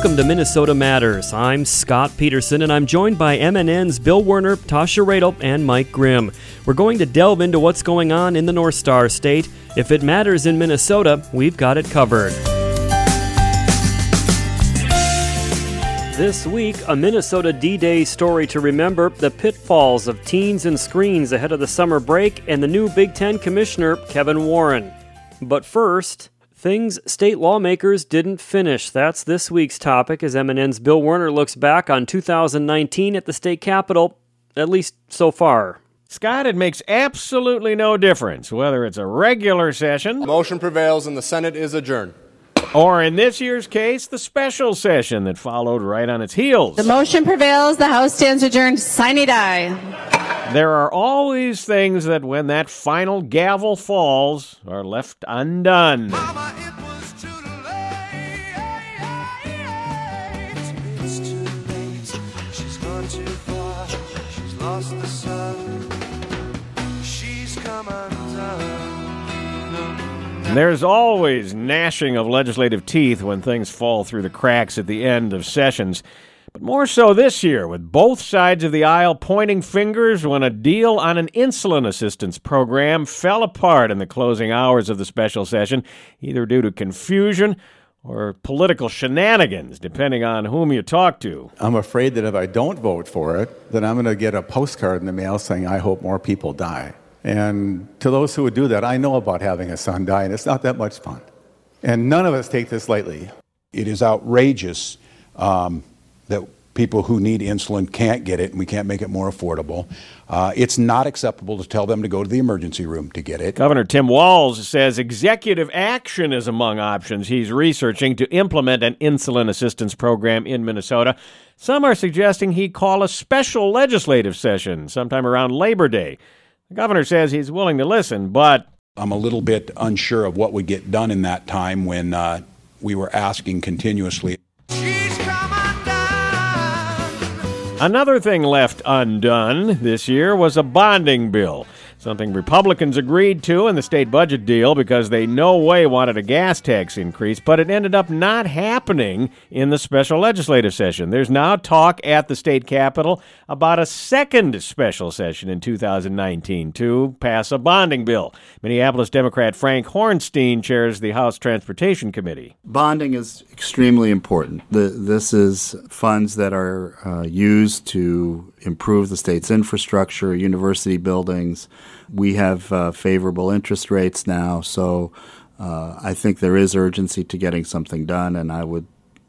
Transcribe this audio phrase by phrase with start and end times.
[0.00, 1.34] Welcome to Minnesota Matters.
[1.34, 6.32] I'm Scott Peterson, and I'm joined by MNN's Bill Werner, Tasha Radel, and Mike Grimm.
[6.64, 9.50] We're going to delve into what's going on in the North Star State.
[9.76, 12.32] If it matters in Minnesota, we've got it covered.
[16.16, 21.32] This week, a Minnesota D Day story to remember the pitfalls of teens and screens
[21.32, 24.94] ahead of the summer break, and the new Big Ten Commissioner, Kevin Warren.
[25.42, 26.30] But first,
[26.60, 28.90] things state lawmakers didn't finish.
[28.90, 33.60] That's this week's topic as MNN's Bill Werner looks back on 2019 at the state
[33.60, 34.18] capitol,
[34.54, 35.80] at least so far.
[36.08, 40.20] Scott, it makes absolutely no difference whether it's a regular session.
[40.20, 42.14] Motion prevails and the Senate is adjourned.
[42.74, 46.76] Or in this year's case, the special session that followed right on its heels.
[46.76, 47.78] The motion prevails.
[47.78, 48.78] The House stands adjourned.
[48.78, 50.19] Sine die.
[50.52, 56.10] There are always things that, when that final gavel falls, are left undone.
[56.10, 56.50] Mama,
[70.54, 75.32] There's always gnashing of legislative teeth when things fall through the cracks at the end
[75.32, 76.02] of sessions.
[76.52, 80.50] But more so this year, with both sides of the aisle pointing fingers when a
[80.50, 85.46] deal on an insulin assistance program fell apart in the closing hours of the special
[85.46, 85.84] session,
[86.20, 87.56] either due to confusion
[88.02, 91.50] or political shenanigans, depending on whom you talk to.
[91.60, 94.42] I'm afraid that if I don't vote for it, then I'm going to get a
[94.42, 96.94] postcard in the mail saying, I hope more people die.
[97.22, 100.32] And to those who would do that, I know about having a son die, and
[100.32, 101.20] it's not that much fun.
[101.82, 103.30] And none of us take this lightly.
[103.72, 104.96] It is outrageous
[105.36, 105.84] um,
[106.30, 106.42] that
[106.74, 109.86] people who need insulin can't get it and we can't make it more affordable.
[110.28, 113.40] Uh, it's not acceptable to tell them to go to the emergency room to get
[113.40, 113.56] it.
[113.56, 119.48] Governor Tim Walz says executive action is among options he's researching to implement an insulin
[119.48, 121.16] assistance program in Minnesota.
[121.56, 126.16] Some are suggesting he call a special legislative session sometime around Labor Day.
[126.68, 128.68] The governor says he's willing to listen, but.
[128.96, 132.42] I'm a little bit unsure of what would get done in that time when uh,
[132.80, 134.38] we were asking continuously.
[137.80, 141.66] Another thing left undone this year was a bonding bill
[142.00, 146.22] something Republicans agreed to in the state budget deal because they no way wanted a
[146.22, 151.10] gas tax increase, but it ended up not happening in the special legislative session.
[151.10, 157.16] There's now talk at the state capitol about a second special session in 2019 to
[157.20, 158.34] pass a bonding bill.
[158.62, 162.56] Minneapolis Democrat Frank Hornstein chairs the House Transportation Committee.
[162.64, 164.62] Bonding is extremely important.
[164.70, 171.68] The, this is funds that are uh, used to improve the state's infrastructure, university buildings.
[172.12, 175.12] We have uh, favorable interest rates now, so
[175.58, 178.86] uh, I think there is urgency to getting something done, and I would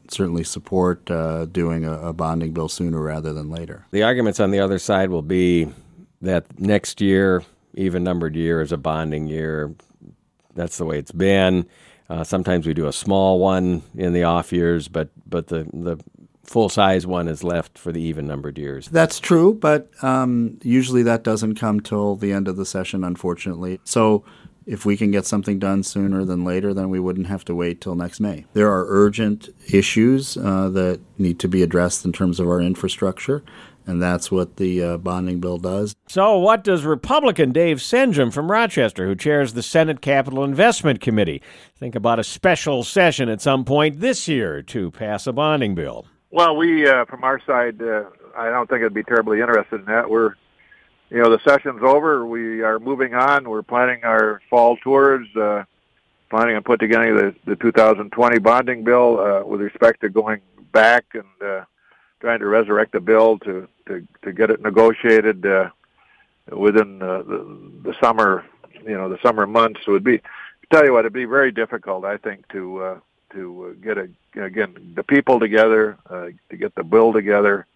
[0.08, 3.86] certainly support uh, doing a, a, bonding bill sooner rather than later.
[3.90, 5.68] The arguments on the other side will be
[6.20, 7.42] that next year,
[7.74, 9.74] even numbered year, is a bonding year.
[10.54, 11.66] That's the way it's been.
[12.08, 15.98] Uh, sometimes we do a small one in the off years, but but the the
[16.44, 18.88] full size one is left for the even numbered years.
[18.88, 23.80] That's true, but um, usually that doesn't come till the end of the session, unfortunately.
[23.84, 24.24] So
[24.66, 27.80] if we can get something done sooner than later, then we wouldn't have to wait
[27.80, 28.44] till next May.
[28.52, 33.42] There are urgent issues uh, that need to be addressed in terms of our infrastructure.
[33.84, 35.96] And that's what the uh, bonding bill does.
[36.06, 41.42] So, what does Republican Dave Senjem from Rochester, who chairs the Senate Capital Investment Committee,
[41.76, 46.06] think about a special session at some point this year to pass a bonding bill?
[46.32, 48.04] Well, we uh, from our side, uh,
[48.34, 50.08] I don't think it'd be terribly interested in that.
[50.08, 50.34] We're,
[51.10, 52.24] you know, the session's over.
[52.24, 53.46] We are moving on.
[53.46, 55.28] We're planning our fall tours.
[55.36, 55.64] Uh,
[56.30, 60.40] planning on putting together the, the 2020 bonding bill uh, with respect to going
[60.72, 61.66] back and uh,
[62.22, 65.68] trying to resurrect the bill to to to get it negotiated uh,
[66.50, 68.42] within uh, the the summer,
[68.86, 69.80] you know, the summer months.
[69.86, 70.22] It'd be,
[70.72, 73.00] tell you what, it'd be very difficult, I think, to uh,
[73.32, 74.08] to uh, get a
[74.40, 77.66] again the people together uh, to get the bill together.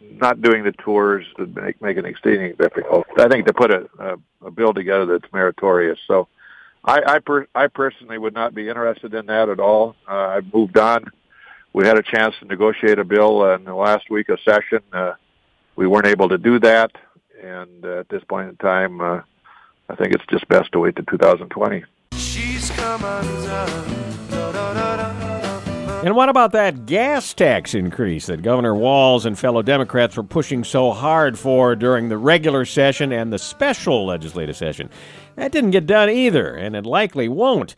[0.00, 3.06] Not doing the tours to make make it exceedingly difficult.
[3.18, 5.98] I think to put a, a, a bill together that's meritorious.
[6.08, 6.26] So,
[6.84, 9.94] I I, per, I personally would not be interested in that at all.
[10.08, 11.04] Uh, I've moved on.
[11.72, 14.80] We had a chance to negotiate a bill uh, in the last week of session.
[14.92, 15.12] Uh,
[15.76, 16.90] we weren't able to do that,
[17.40, 19.20] and uh, at this point in time, uh,
[19.88, 21.84] I think it's just best to wait to 2020.
[22.16, 22.72] She's.
[26.04, 30.64] And what about that gas tax increase that Governor Walz and fellow Democrats were pushing
[30.64, 34.90] so hard for during the regular session and the special legislative session?
[35.36, 37.76] That didn't get done either, and it likely won't.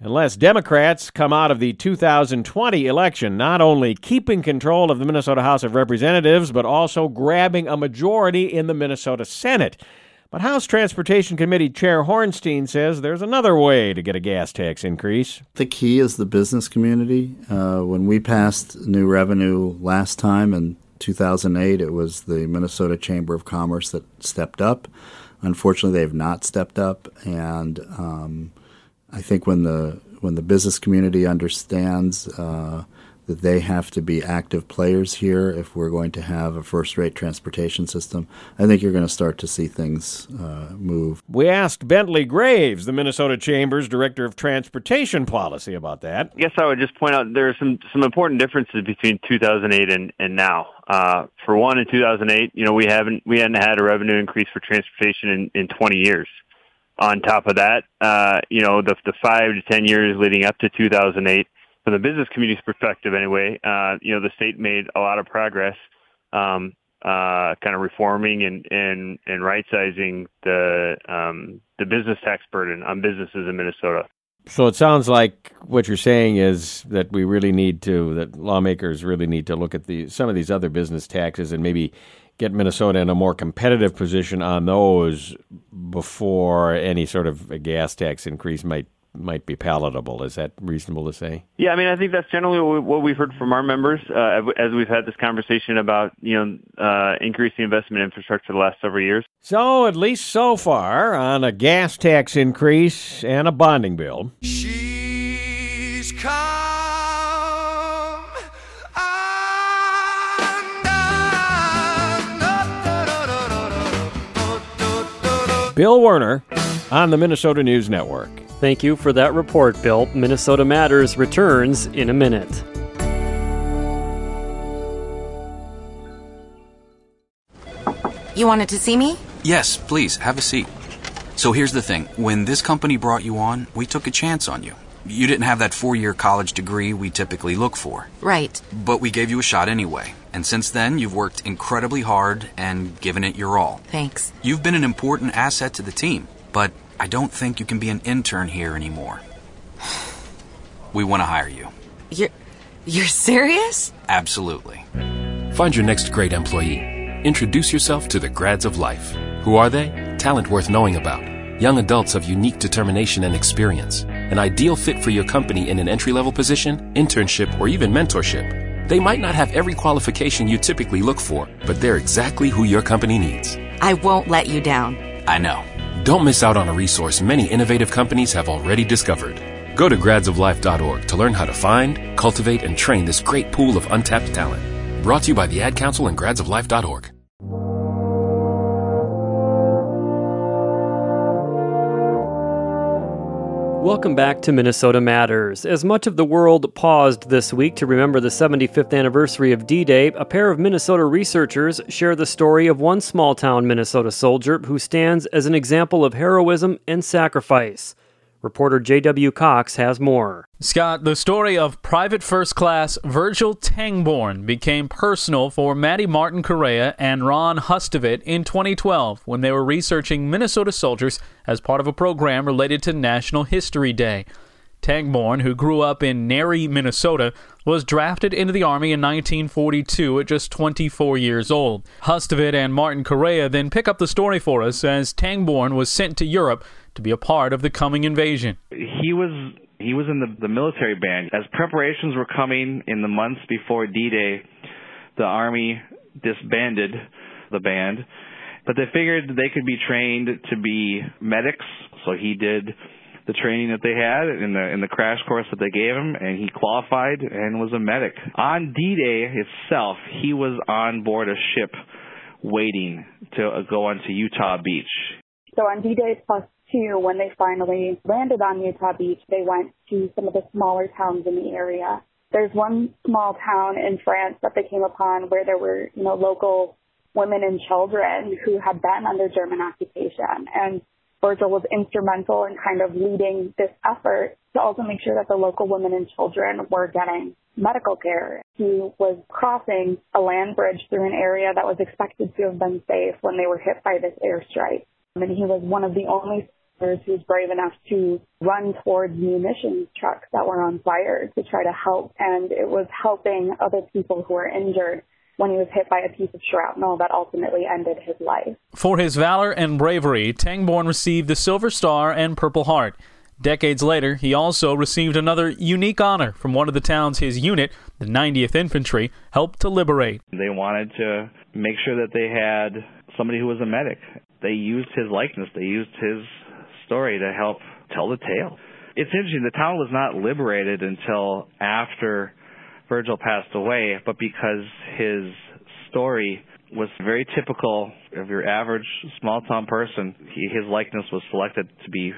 [0.00, 5.42] unless Democrats come out of the 2020 election not only keeping control of the Minnesota
[5.42, 9.82] House of Representatives, but also grabbing a majority in the Minnesota Senate.
[10.30, 14.84] But House Transportation Committee Chair Hornstein says there's another way to get a gas tax
[14.84, 15.40] increase.
[15.54, 17.34] The key is the business community.
[17.48, 23.34] Uh, when we passed new revenue last time in 2008, it was the Minnesota Chamber
[23.34, 24.88] of Commerce that stepped up.
[25.42, 28.52] Unfortunately, they have not stepped up, and um,
[29.12, 32.84] I think when the when the business community understands uh,
[33.26, 36.96] that they have to be active players here if we're going to have a first
[36.96, 38.28] rate transportation system.
[38.58, 41.22] I think you're going to start to see things uh, move.
[41.28, 46.32] We asked Bentley Graves, the Minnesota Chamber's Director of Transportation Policy, about that.
[46.36, 50.12] Yes, I would just point out there are some, some important differences between 2008 and,
[50.18, 50.68] and now.
[50.86, 54.46] Uh, for one, in 2008, you know, we haven't, we hadn't had a revenue increase
[54.52, 56.28] for transportation in, in 20 years.
[56.98, 60.56] On top of that, uh, you know, the, the five to 10 years leading up
[60.58, 61.46] to 2008,
[61.86, 65.26] from the business community's perspective, anyway, uh, you know, the state made a lot of
[65.26, 65.76] progress,
[66.32, 66.72] um,
[67.04, 72.82] uh, kind of reforming and and and right sizing the um, the business tax burden
[72.82, 74.02] on businesses in Minnesota.
[74.48, 79.04] So it sounds like what you're saying is that we really need to, that lawmakers
[79.04, 81.92] really need to look at the some of these other business taxes and maybe
[82.38, 85.36] get Minnesota in a more competitive position on those
[85.90, 90.22] before any sort of gas tax increase might might be palatable.
[90.22, 91.44] Is that reasonable to say?
[91.56, 94.72] Yeah, I mean, I think that's generally what we've heard from our members uh, as
[94.72, 99.02] we've had this conversation about you know uh, increasing investment in infrastructure the last several
[99.02, 99.24] years.
[99.40, 104.32] So, at least so far, on a gas tax increase and a bonding bill.
[104.42, 106.66] She's come.
[115.76, 116.42] Bill Werner
[116.90, 118.45] on the Minnesota News Network.
[118.60, 120.06] Thank you for that report, Bill.
[120.14, 122.64] Minnesota Matters returns in a minute.
[128.34, 129.16] You wanted to see me?
[129.42, 130.66] Yes, please, have a seat.
[131.36, 134.62] So here's the thing when this company brought you on, we took a chance on
[134.62, 134.74] you.
[135.06, 138.08] You didn't have that four year college degree we typically look for.
[138.20, 138.60] Right.
[138.72, 140.14] But we gave you a shot anyway.
[140.32, 143.80] And since then, you've worked incredibly hard and given it your all.
[143.88, 144.32] Thanks.
[144.42, 147.90] You've been an important asset to the team, but I don't think you can be
[147.90, 149.20] an intern here anymore.
[150.92, 151.68] We want to hire you.
[152.10, 152.30] You're.
[152.88, 153.92] You're serious?
[154.08, 154.84] Absolutely.
[155.54, 156.78] Find your next great employee.
[157.24, 159.10] Introduce yourself to the grads of life.
[159.42, 160.14] Who are they?
[160.18, 161.20] Talent worth knowing about.
[161.60, 164.04] Young adults of unique determination and experience.
[164.04, 168.88] An ideal fit for your company in an entry level position, internship, or even mentorship.
[168.88, 172.82] They might not have every qualification you typically look for, but they're exactly who your
[172.82, 173.58] company needs.
[173.80, 174.96] I won't let you down.
[175.26, 175.64] I know.
[176.06, 179.42] Don't miss out on a resource many innovative companies have already discovered.
[179.74, 183.90] Go to gradsoflife.org to learn how to find, cultivate, and train this great pool of
[183.90, 184.62] untapped talent.
[185.02, 187.10] Brought to you by the Ad Council and gradsoflife.org.
[193.86, 195.64] Welcome back to Minnesota Matters.
[195.64, 199.84] As much of the world paused this week to remember the 75th anniversary of D
[199.84, 204.58] Day, a pair of Minnesota researchers share the story of one small town Minnesota soldier
[204.58, 207.94] who stands as an example of heroism and sacrifice.
[208.42, 209.32] Reporter J.W.
[209.32, 210.46] Cox has more.
[210.60, 216.94] Scott, the story of Private First Class Virgil Tangborn became personal for Maddie Martin Correa
[216.98, 221.92] and Ron Hustvedt in 2012 when they were researching Minnesota soldiers as part of a
[221.92, 224.24] program related to National History Day.
[224.82, 227.32] Tangborn, who grew up in Nary, Minnesota,
[227.64, 231.84] was drafted into the Army in 1942 at just 24 years old.
[232.02, 236.16] Hustvedt and Martin Correa then pick up the story for us as Tangborn was sent
[236.18, 236.64] to Europe
[236.96, 238.58] to be a part of the coming invasion.
[238.70, 241.30] He was he was in the, the military band.
[241.32, 244.42] As preparations were coming in the months before D-Day,
[245.18, 245.80] the Army
[246.22, 246.92] disbanded
[247.52, 247.98] the band,
[248.66, 251.64] but they figured they could be trained to be medics.
[252.04, 252.68] So he did
[253.26, 256.14] the training that they had in the in the crash course that they gave him,
[256.14, 258.14] and he qualified and was a medic.
[258.36, 261.70] On D-Day itself, he was on board a ship
[262.42, 263.04] waiting
[263.36, 264.86] to uh, go onto Utah Beach.
[265.56, 270.10] So on D-Day plus two, when they finally landed on Utah Beach, they went to
[270.14, 272.02] some of the smaller towns in the area.
[272.32, 276.14] There's one small town in France that they came upon where there were, you know,
[276.14, 276.76] local
[277.14, 280.46] women and children who had been under German occupation.
[280.54, 280.82] And
[281.22, 285.34] Virgil was instrumental in kind of leading this effort to also make sure that the
[285.34, 288.42] local women and children were getting medical care.
[288.54, 292.82] He was crossing a land bridge through an area that was expected to have been
[292.86, 294.84] safe when they were hit by this airstrike.
[295.14, 299.88] And he was one of the only He was brave enough to run towards munitions
[299.98, 304.22] trucks that were on fire to try to help, and it was helping other people
[304.22, 305.02] who were injured
[305.38, 308.56] when he was hit by a piece of shrapnel that ultimately ended his life.
[308.74, 312.96] For his valor and bravery, Tangborn received the Silver Star and Purple Heart.
[313.40, 317.70] Decades later, he also received another unique honor from one of the towns his unit,
[317.98, 320.22] the 90th Infantry, helped to liberate.
[320.30, 322.82] They wanted to make sure that they had
[323.18, 323.98] somebody who was a medic.
[324.40, 326.24] They used his likeness, they used his
[326.86, 327.58] story to help
[327.94, 328.56] tell the tale.
[328.96, 332.32] It's interesting, the town was not liberated until after
[332.88, 334.64] Virgil passed away, but because
[334.96, 335.32] his
[335.90, 338.86] story was very typical of your average
[339.20, 342.12] small town person, he, his likeness was selected to be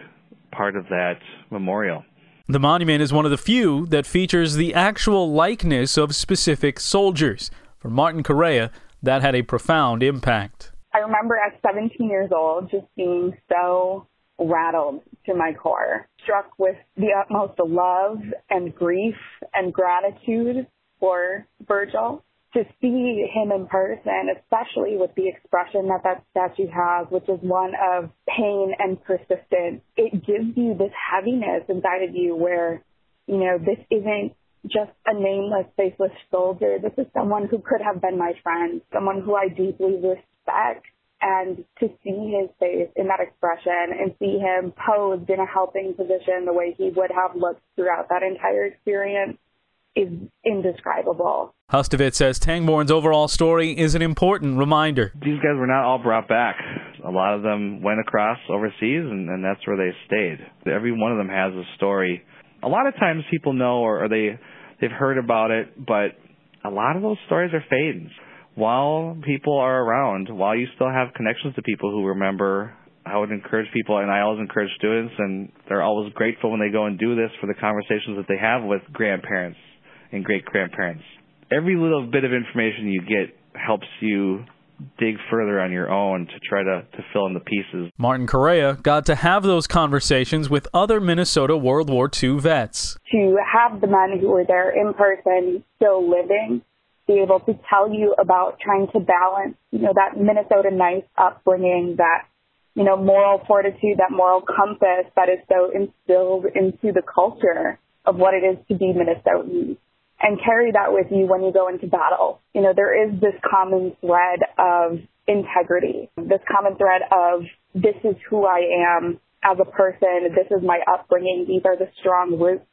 [0.52, 1.18] part of that
[1.50, 2.04] memorial.
[2.48, 7.50] The monument is one of the few that features the actual likeness of specific soldiers.
[7.78, 8.70] For Martin Correa,
[9.02, 10.72] that had a profound impact.
[10.94, 14.06] I remember at 17 years old just being so
[14.38, 18.18] rattled to my core, struck with the utmost love
[18.50, 19.16] and grief
[19.54, 20.66] and gratitude
[21.00, 22.24] for Virgil.
[22.54, 27.38] To see him in person, especially with the expression that that statue has, which is
[27.42, 32.82] one of pain and persistence, it gives you this heaviness inside of you where,
[33.26, 34.32] you know, this isn't
[34.66, 36.78] just a nameless, faceless soldier.
[36.82, 40.86] This is someone who could have been my friend, someone who I deeply respect
[41.20, 45.94] and to see his face in that expression and see him posed in a helping
[45.94, 49.38] position the way he would have looked throughout that entire experience
[49.96, 50.08] is
[50.44, 51.54] indescribable.
[51.72, 55.12] Hustvedt says Tangborn's overall story is an important reminder.
[55.14, 56.56] These guys were not all brought back.
[57.04, 60.38] A lot of them went across overseas, and, and that's where they stayed.
[60.70, 62.22] Every one of them has a story.
[62.62, 64.38] A lot of times people know or, or they
[64.80, 66.16] they've heard about it, but
[66.64, 68.10] a lot of those stories are fading
[68.58, 72.74] while people are around, while you still have connections to people who remember,
[73.06, 76.70] I would encourage people, and I always encourage students, and they're always grateful when they
[76.70, 79.58] go and do this for the conversations that they have with grandparents
[80.10, 81.04] and great grandparents.
[81.52, 84.44] Every little bit of information you get helps you
[84.98, 87.90] dig further on your own to try to, to fill in the pieces.
[87.96, 92.96] Martin Correa got to have those conversations with other Minnesota World War II vets.
[93.12, 96.62] To have the men who were there in person still living
[97.08, 101.96] be able to tell you about trying to balance, you know, that Minnesota nice upbringing,
[101.96, 102.28] that,
[102.74, 108.16] you know, moral fortitude, that moral compass that is so instilled into the culture of
[108.16, 109.76] what it is to be Minnesotan
[110.20, 112.40] and carry that with you when you go into battle.
[112.54, 117.42] You know, there is this common thread of integrity, this common thread of
[117.74, 118.60] this is who I
[118.98, 122.64] am as a person, this is my upbringing, these are the strong roots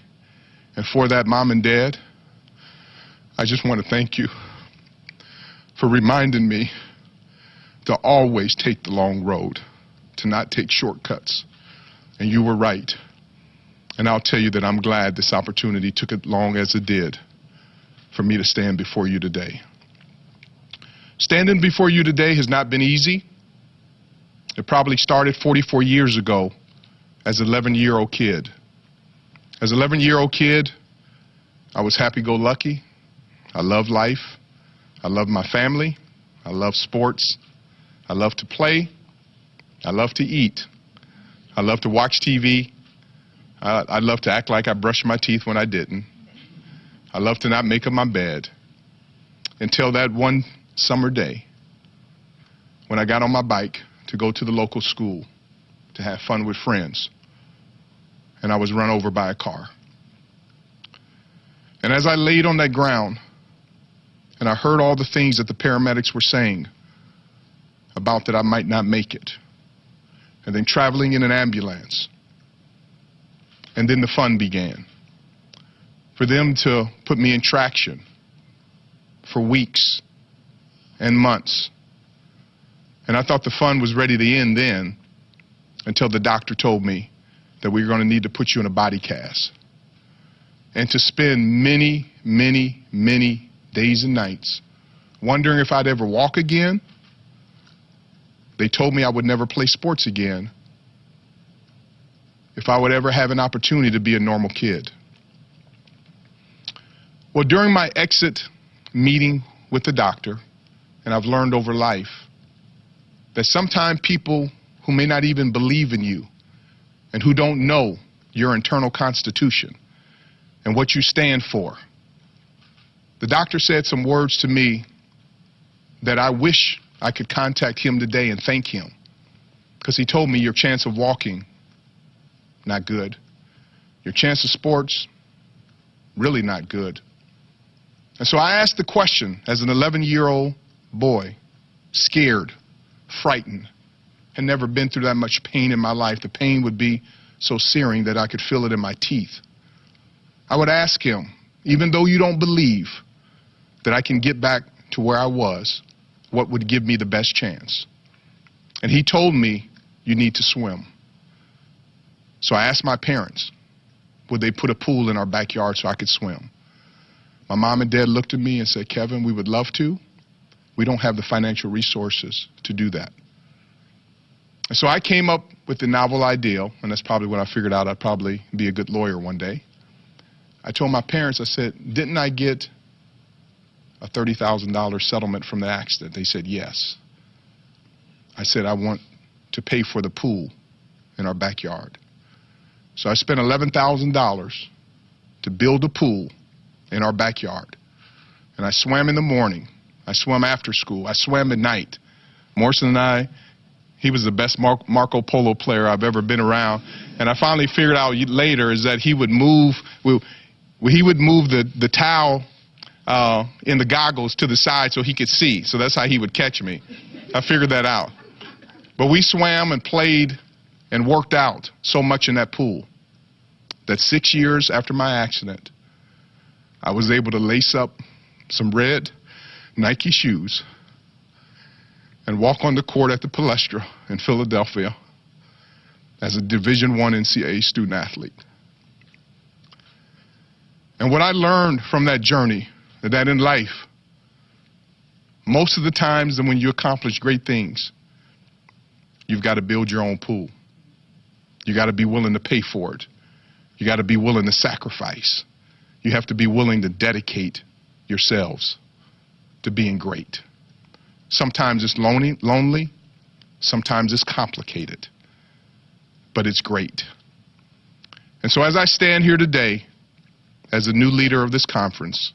[0.76, 1.98] And for that, mom and dad,
[3.38, 4.28] I just want to thank you
[5.80, 6.72] for reminding me
[7.86, 9.60] to always take the long road,
[10.18, 11.44] to not take shortcuts.
[12.20, 12.92] And you were right.
[13.98, 17.18] And I'll tell you that I'm glad this opportunity took as long as it did
[18.16, 19.62] for me to stand before you today.
[21.20, 23.24] Standing before you today has not been easy.
[24.58, 26.52] It probably started 44 years ago
[27.26, 28.50] as an 11 year old kid.
[29.62, 30.70] As an 11 year old kid,
[31.74, 32.84] I was happy go lucky.
[33.54, 34.38] I love life.
[35.04, 35.98] I love my family.
[36.44, 37.38] I love sports.
[38.10, 38.90] I love to play.
[39.86, 40.62] I love to eat.
[41.56, 42.73] I love to watch TV.
[43.64, 46.06] I, I love to act like I brushed my teeth when I didn't.
[47.14, 48.48] I love to not make up my bed.
[49.60, 50.44] Until that one
[50.76, 51.46] summer day
[52.88, 55.24] when I got on my bike to go to the local school
[55.94, 57.10] to have fun with friends.
[58.42, 59.68] And I was run over by a car.
[61.82, 63.18] And as I laid on that ground,
[64.40, 66.68] and I heard all the things that the paramedics were saying
[67.96, 69.32] about that I might not make it.
[70.46, 72.10] And then traveling in an ambulance.
[73.76, 74.86] And then the fun began.
[76.18, 78.04] For them to put me in traction
[79.34, 80.02] for weeks
[81.00, 81.70] and months.
[83.08, 84.98] And I thought the fun was ready to end then
[85.86, 87.10] until the doctor told me
[87.62, 89.52] that we were going to need to put you in a body cast.
[90.76, 94.62] And to spend many, many, many days and nights,
[95.22, 96.82] wondering if I'd ever walk again.
[98.60, 100.52] They told me I would never play sports again
[102.56, 104.92] if I would ever have an opportunity to be a normal kid.
[107.34, 108.40] Well, during my exit
[108.94, 110.36] meeting with the doctor,
[111.06, 112.28] and I've learned over life
[113.36, 114.50] that sometimes people
[114.86, 116.24] who may not even believe in you
[117.12, 117.98] and who don't know
[118.32, 119.76] your internal constitution
[120.66, 121.76] and what you stand for
[123.24, 124.84] the doctor said some words to me
[126.02, 128.94] that I wish I could contact him today and thank him.
[129.80, 131.46] Because he told me your chance of walking,
[132.66, 133.16] not good.
[134.04, 135.08] Your chance of sports,
[136.18, 137.00] really not good.
[138.20, 140.54] And so I asked the question as an 11 year old
[140.92, 141.36] boy,
[141.92, 142.52] scared,
[143.22, 143.68] frightened,
[144.34, 146.20] had never been through that much pain in my life.
[146.22, 147.02] The pain would be
[147.40, 149.40] so searing that I could feel it in my teeth.
[150.50, 152.88] I would ask him, even though you don't believe,
[153.86, 155.82] that I can get back to where I was,
[156.32, 157.86] what would give me the best chance?
[158.82, 159.70] And he told me,
[160.04, 160.93] you need to swim.
[162.44, 163.52] So I asked my parents,
[164.30, 166.50] would they put a pool in our backyard so I could swim.
[167.50, 169.98] My mom and dad looked at me and said, Kevin, we would love to.
[170.78, 173.12] We don't have the financial resources to do that.
[174.70, 177.72] And so I came up with the novel idea, and that's probably when I figured
[177.72, 179.64] out I'd probably be a good lawyer one day.
[180.64, 182.66] I told my parents, I said, didn't I get
[184.02, 186.14] a $30,000 settlement from the accident?
[186.14, 186.98] They said, yes.
[188.38, 189.00] I said, I want
[189.54, 190.50] to pay for the pool
[191.18, 192.00] in our backyard.
[192.96, 194.68] So I spent $11,000
[195.44, 196.30] to build a pool
[196.92, 197.76] in our backyard.
[198.58, 199.68] And I swam in the morning.
[200.06, 201.08] I swam after school.
[201.08, 201.98] I swam at night.
[202.56, 203.30] Morrison and I,
[203.98, 206.84] he was the best Mar- Marco Polo player I've ever been around.
[207.20, 209.76] And I finally figured out later is that he would move,
[210.06, 210.22] well,
[210.82, 212.44] he would move the, the towel
[213.08, 215.64] uh, in the goggles to the side so he could see.
[215.64, 216.82] So that's how he would catch me.
[217.34, 218.10] I figured that out.
[218.98, 220.38] But we swam and played
[220.94, 222.86] and worked out so much in that pool
[223.88, 225.72] that six years after my accident,
[226.84, 227.90] I was able to lace up
[228.50, 229.10] some red
[229.76, 230.62] Nike shoes
[232.28, 234.96] and walk on the court at the Palestra in Philadelphia
[236.22, 238.32] as a Division One NCAA student athlete.
[241.00, 242.70] And what I learned from that journey,
[243.02, 243.88] that in life,
[245.48, 247.92] most of the times and when you accomplish great things,
[249.26, 250.50] you've got to build your own pool.
[251.66, 253.06] You got to be willing to pay for it.
[253.78, 255.44] You got to be willing to sacrifice.
[256.02, 257.60] You have to be willing to dedicate
[258.08, 258.78] yourselves
[259.64, 260.40] to being great.
[261.30, 262.90] Sometimes it's lonely, lonely,
[263.60, 265.08] sometimes it's complicated,
[266.36, 267.02] but it's great.
[268.44, 269.86] And so as I stand here today
[270.72, 272.34] as the new leader of this conference,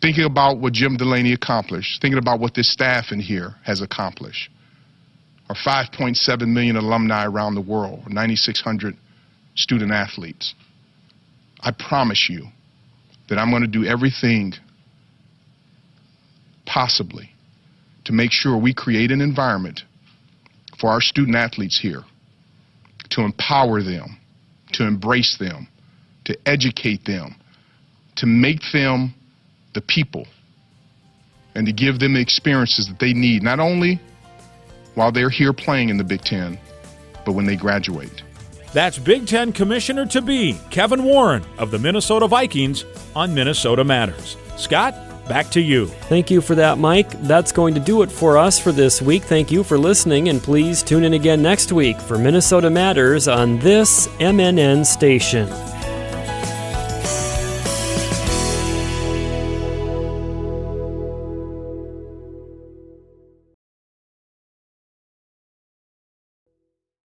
[0.00, 4.50] thinking about what Jim Delany accomplished, thinking about what this staff in here has accomplished,
[5.48, 8.96] our 5.7 million alumni around the world, 9,600
[9.54, 10.54] student athletes.
[11.60, 12.46] I promise you
[13.28, 14.52] that I'm going to do everything
[16.64, 17.30] possibly
[18.04, 19.82] to make sure we create an environment
[20.78, 22.02] for our student athletes here
[23.10, 24.18] to empower them,
[24.72, 25.68] to embrace them,
[26.24, 27.36] to educate them,
[28.16, 29.14] to make them
[29.74, 30.26] the people,
[31.54, 34.00] and to give them the experiences that they need, not only
[34.96, 36.58] while they're here playing in the Big Ten,
[37.24, 38.22] but when they graduate.
[38.72, 44.36] That's Big Ten Commissioner to be Kevin Warren of the Minnesota Vikings on Minnesota Matters.
[44.56, 44.94] Scott,
[45.28, 45.86] back to you.
[45.86, 47.10] Thank you for that, Mike.
[47.22, 49.22] That's going to do it for us for this week.
[49.22, 53.58] Thank you for listening, and please tune in again next week for Minnesota Matters on
[53.58, 55.48] this MNN station.